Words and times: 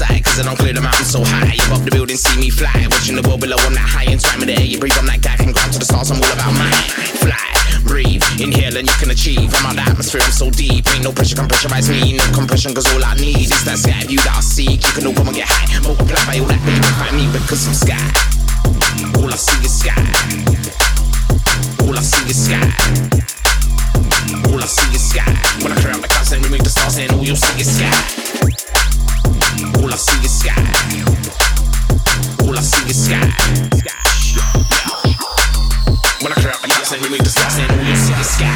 cause 0.00 0.40
I 0.40 0.42
don't 0.42 0.58
clear 0.58 0.72
the 0.72 0.80
mountain 0.82 1.06
so 1.06 1.22
high. 1.22 1.54
Above 1.70 1.84
the 1.84 1.90
building, 1.90 2.16
see 2.16 2.34
me 2.40 2.50
fly. 2.50 2.72
Watching 2.90 3.14
the 3.14 3.22
world 3.22 3.40
below, 3.40 3.56
I'm 3.62 3.74
that 3.78 3.86
high 3.86 4.10
and 4.10 4.18
time 4.18 4.42
in 4.42 4.50
the 4.50 4.56
air. 4.58 4.66
You 4.66 4.78
breathe, 4.78 4.98
I'm 4.98 5.06
that 5.06 5.22
guy, 5.22 5.36
can 5.38 5.54
grab 5.54 5.70
to 5.70 5.78
the 5.78 5.86
stars, 5.86 6.10
I'm 6.10 6.18
all 6.18 6.32
about 6.34 6.50
mine. 6.58 6.74
Fly, 7.22 7.46
breathe, 7.86 8.22
inhale, 8.42 8.74
and 8.74 8.90
you 8.90 8.96
can 8.98 9.14
achieve. 9.14 9.54
I'm 9.54 9.70
out 9.70 9.76
the 9.78 9.86
atmosphere, 9.86 10.22
I'm 10.24 10.34
so 10.34 10.50
deep. 10.50 10.82
Ain't 10.90 11.06
no 11.06 11.12
pressure, 11.14 11.38
can 11.38 11.46
pressurize 11.46 11.86
me. 11.86 12.18
No 12.18 12.26
compression, 12.34 12.74
cause 12.74 12.90
all 12.90 13.04
I 13.06 13.14
need 13.22 13.46
is 13.46 13.62
that 13.62 13.78
sky 13.78 14.02
view 14.10 14.18
that 14.26 14.34
I 14.34 14.42
seek. 14.42 14.82
You 14.82 14.92
can 14.98 15.06
all 15.06 15.14
come 15.14 15.30
and 15.30 15.36
get 15.36 15.46
high, 15.46 15.70
multiply 15.78 16.18
by 16.26 16.42
all 16.42 16.50
that, 16.50 16.58
but 16.58 16.74
you 16.74 16.82
can 16.82 16.96
find 16.98 17.14
me 17.14 17.24
because 17.30 17.62
I'm 17.70 17.76
sky. 17.78 18.02
All 19.22 19.30
I 19.30 19.38
see 19.38 19.62
is 19.62 19.74
sky. 19.78 20.02
All 21.86 21.94
I 21.94 22.02
see 22.02 22.26
is 22.26 22.38
sky. 22.50 22.66
All 24.50 24.58
I 24.58 24.66
see 24.66 24.90
is 24.90 25.04
sky. 25.06 25.30
When 25.62 25.70
I 25.70 25.78
clear 25.78 25.94
out 25.94 26.02
the 26.02 26.10
clouds 26.10 26.34
and 26.34 26.42
remove 26.42 26.66
the 26.66 26.72
stars, 26.72 26.98
and 26.98 27.14
all 27.14 27.22
you'll 27.22 27.38
see 27.38 27.62
is 27.62 27.70
sky. 27.70 28.63
I 29.94 29.96
see 29.96 30.26
is 30.26 30.42
sky. 30.42 30.58
All 32.42 32.50
I 32.50 32.62
see 32.66 32.82
is 32.90 33.06
sky. 33.06 33.30
When 36.18 36.34
I 36.34 36.36
clear 36.42 36.50
up 36.50 36.66
I 36.66 36.98
hear 36.98 37.10
me 37.14 37.22
discuss 37.22 37.62
and 37.62 37.70
all 37.70 37.78
you 37.78 37.94
see 37.94 38.18
is 38.18 38.26
sky. 38.26 38.50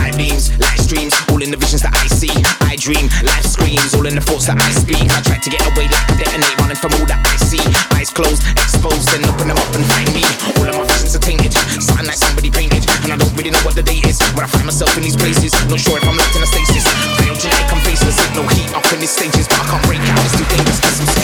High 0.00 0.16
beams, 0.16 0.48
light 0.56 0.80
streams, 0.80 1.12
all 1.28 1.44
in 1.44 1.52
the 1.52 1.60
visions 1.60 1.84
that 1.84 1.92
I 1.92 2.08
see. 2.08 2.32
I 2.64 2.80
dream, 2.80 3.12
life 3.20 3.44
screams, 3.44 3.92
all 3.92 4.08
in 4.08 4.16
the 4.16 4.24
thoughts 4.24 4.48
that 4.48 4.56
I 4.56 4.72
speak. 4.72 5.04
I 5.12 5.20
try 5.28 5.36
to 5.36 5.50
get 5.52 5.60
away 5.68 5.92
like 5.92 6.08
a 6.08 6.24
detonate, 6.24 6.56
running 6.56 6.80
from 6.80 6.96
all 6.96 7.04
that 7.04 7.20
I 7.20 7.36
see. 7.36 7.60
Eyes 7.92 8.08
closed, 8.08 8.40
exposed, 8.56 9.12
then 9.12 9.28
open 9.28 9.52
them 9.52 9.60
up 9.60 9.68
and 9.76 9.84
find 9.92 10.08
me. 10.16 10.24
All 10.56 10.72
of 10.72 10.72
my 10.72 10.88
visions 10.88 11.12
are 11.12 11.20
tainted, 11.20 11.52
something 11.84 12.08
like 12.08 12.16
somebody 12.16 12.48
painted. 12.48 12.88
And 13.04 13.12
I 13.12 13.20
don't 13.20 13.36
really 13.36 13.52
know 13.52 13.60
what 13.60 13.76
the 13.76 13.84
date 13.84 14.08
is, 14.08 14.16
but 14.32 14.40
I 14.40 14.48
find 14.48 14.64
myself 14.64 14.96
in 14.96 15.04
these 15.04 15.20
places. 15.20 15.52
Not 15.68 15.84
sure 15.84 16.00
if 16.00 16.08
I'm 16.08 16.16
locked 16.16 16.32
in 16.32 16.40
a 16.40 16.48
stasis. 16.48 16.88
Biogenic, 17.20 17.76
I'm 17.76 17.80
faceless, 17.84 18.16
no 18.32 18.48
heat. 18.56 18.72
I'm 18.72 18.87
this 19.00 19.12
stage 19.12 19.36
is 19.38 19.46
I'm 19.46 19.80
breaking. 19.82 20.06
It's 20.08 20.36
too 20.36 20.44
dangerous, 20.56 20.80
cause 20.80 21.00
I'm 21.00 21.17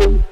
Thank 0.00 0.12
you. 0.12 0.29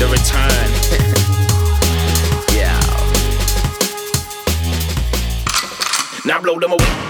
the 0.00 0.08
return. 0.10 0.70
yeah. 2.56 2.74
Now 6.24 6.40
blow 6.42 6.58
them 6.58 6.72
away. 6.72 7.07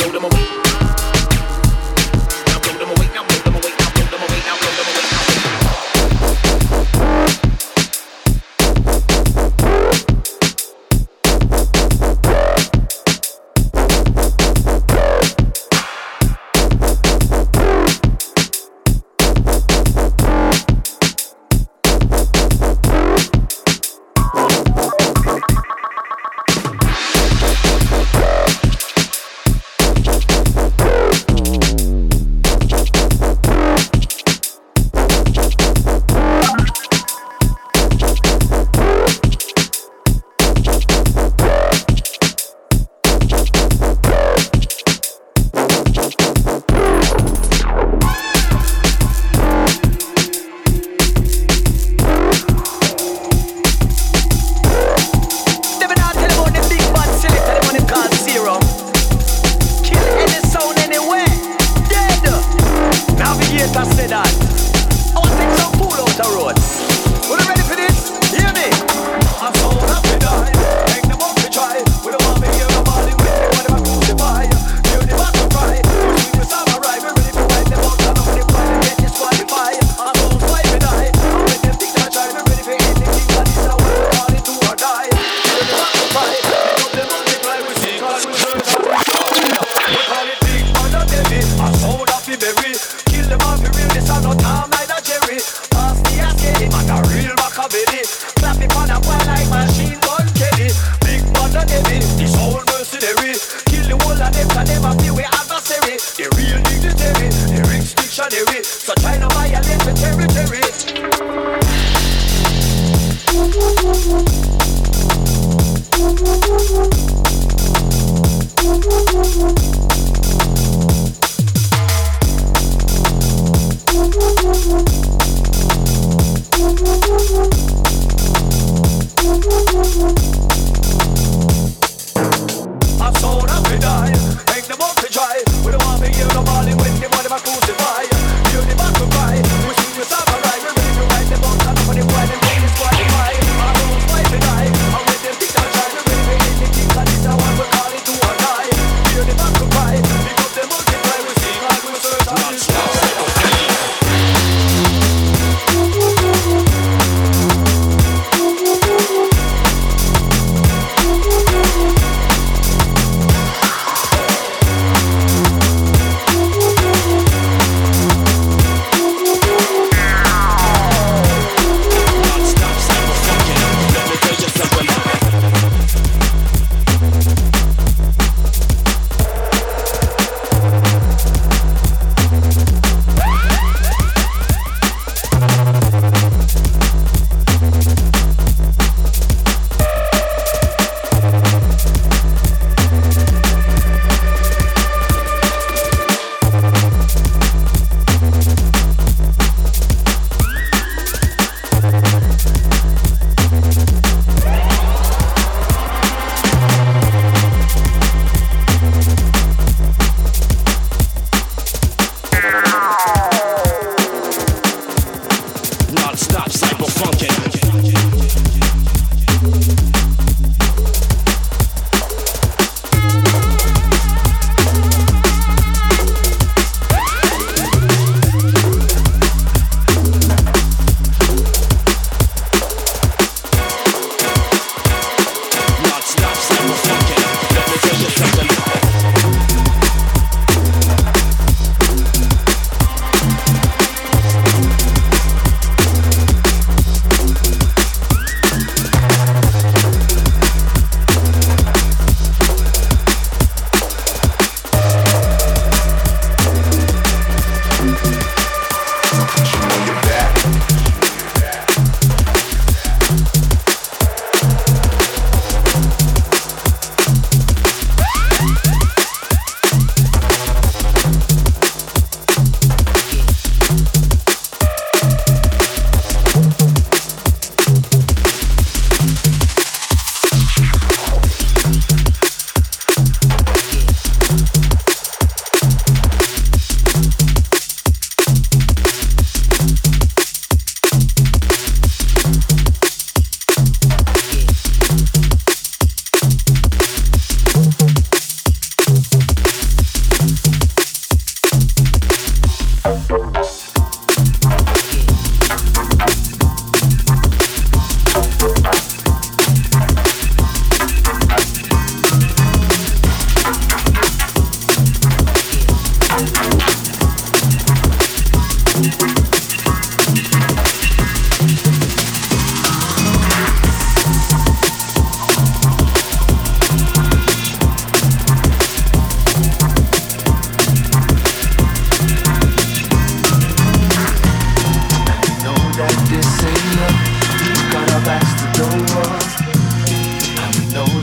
blow 0.00 0.12
them 0.12 0.24
away. 0.24 0.59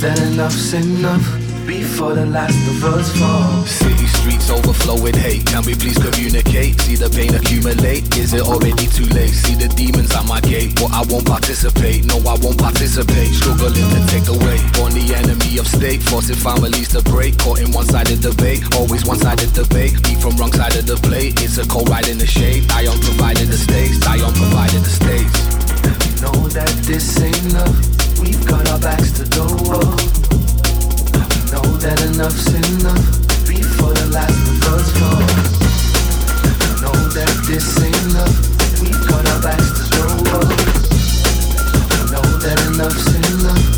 Enough's 0.04 0.74
enough 0.74 1.26
before 1.66 2.14
the 2.14 2.26
last 2.26 2.56
of 2.70 2.84
us 2.86 3.10
fall. 3.18 3.66
City 3.66 4.08
streets 4.08 4.50
overflow 4.50 5.02
with 5.02 5.16
hate. 5.16 5.46
Can 5.46 5.66
we 5.66 5.76
please 5.76 5.98
communicate? 5.98 6.80
See 6.82 6.96
the 6.96 7.10
pain 7.10 7.34
accumulate. 7.34 8.06
Is 8.16 8.34
it 8.34 8.42
already 8.42 8.88
too 8.88 9.10
late? 9.12 9.34
See 9.34 9.56
the 9.56 9.68
demons 9.74 10.14
at 10.14 10.26
my 10.26 10.40
gate, 10.42 10.76
but 10.76 10.92
I 10.94 11.02
won't 11.10 11.26
participate. 11.26 12.06
No, 12.06 12.18
I 12.30 12.38
won't 12.40 12.58
participate. 12.58 13.34
Struggling 13.34 13.74
to 13.74 14.00
take 14.08 14.24
the 14.24 14.38
weight. 14.38 14.62
Born 14.78 14.94
the 14.94 15.18
enemy 15.18 15.58
of 15.58 15.68
state, 15.68 16.02
forcing 16.04 16.38
families 16.38 16.90
to 16.94 17.02
break. 17.02 17.38
Caught 17.40 17.60
in 17.60 17.72
one-sided 17.72 18.22
debate, 18.22 18.64
always 18.76 19.04
one-sided 19.04 19.52
debate. 19.54 19.98
Eat 20.08 20.22
from 20.22 20.38
wrong 20.38 20.54
side 20.54 20.76
of 20.78 20.86
the 20.86 20.96
plate. 21.02 21.42
It's 21.42 21.58
a 21.58 21.66
cold 21.68 21.90
ride 21.90 22.08
in 22.08 22.18
the 22.18 22.28
shade. 22.28 22.70
I 22.72 22.88
on 22.88 23.00
provided 23.02 23.50
the 23.50 23.58
stakes. 23.58 24.06
I 24.06 24.22
on 24.22 24.34
provided 24.34 24.82
the 24.86 24.94
stakes. 24.94 25.36
We 25.84 26.10
know 26.22 26.48
that 26.54 26.72
this 26.86 27.20
ain't 27.20 27.54
love. 27.54 28.07
We've 28.20 28.46
got 28.46 28.68
our 28.70 28.80
backs 28.80 29.12
to 29.14 29.24
the 29.24 29.46
wall. 29.66 29.94
Know 31.52 31.66
that 31.78 32.02
enough's 32.02 32.48
enough 32.54 33.06
before 33.48 33.94
the 33.94 34.08
last 34.12 34.38
falls. 34.64 34.94
Know 36.82 36.98
that 37.14 37.34
this 37.48 37.80
ain't 37.82 38.14
love. 38.14 38.36
We've 38.82 39.08
got 39.08 39.26
our 39.28 39.42
backs 39.42 39.70
to 39.78 39.84
the 39.94 40.08
wall. 40.30 40.50
Know 42.12 42.26
that 42.40 42.60
enough's 42.68 43.08
enough. 43.16 43.77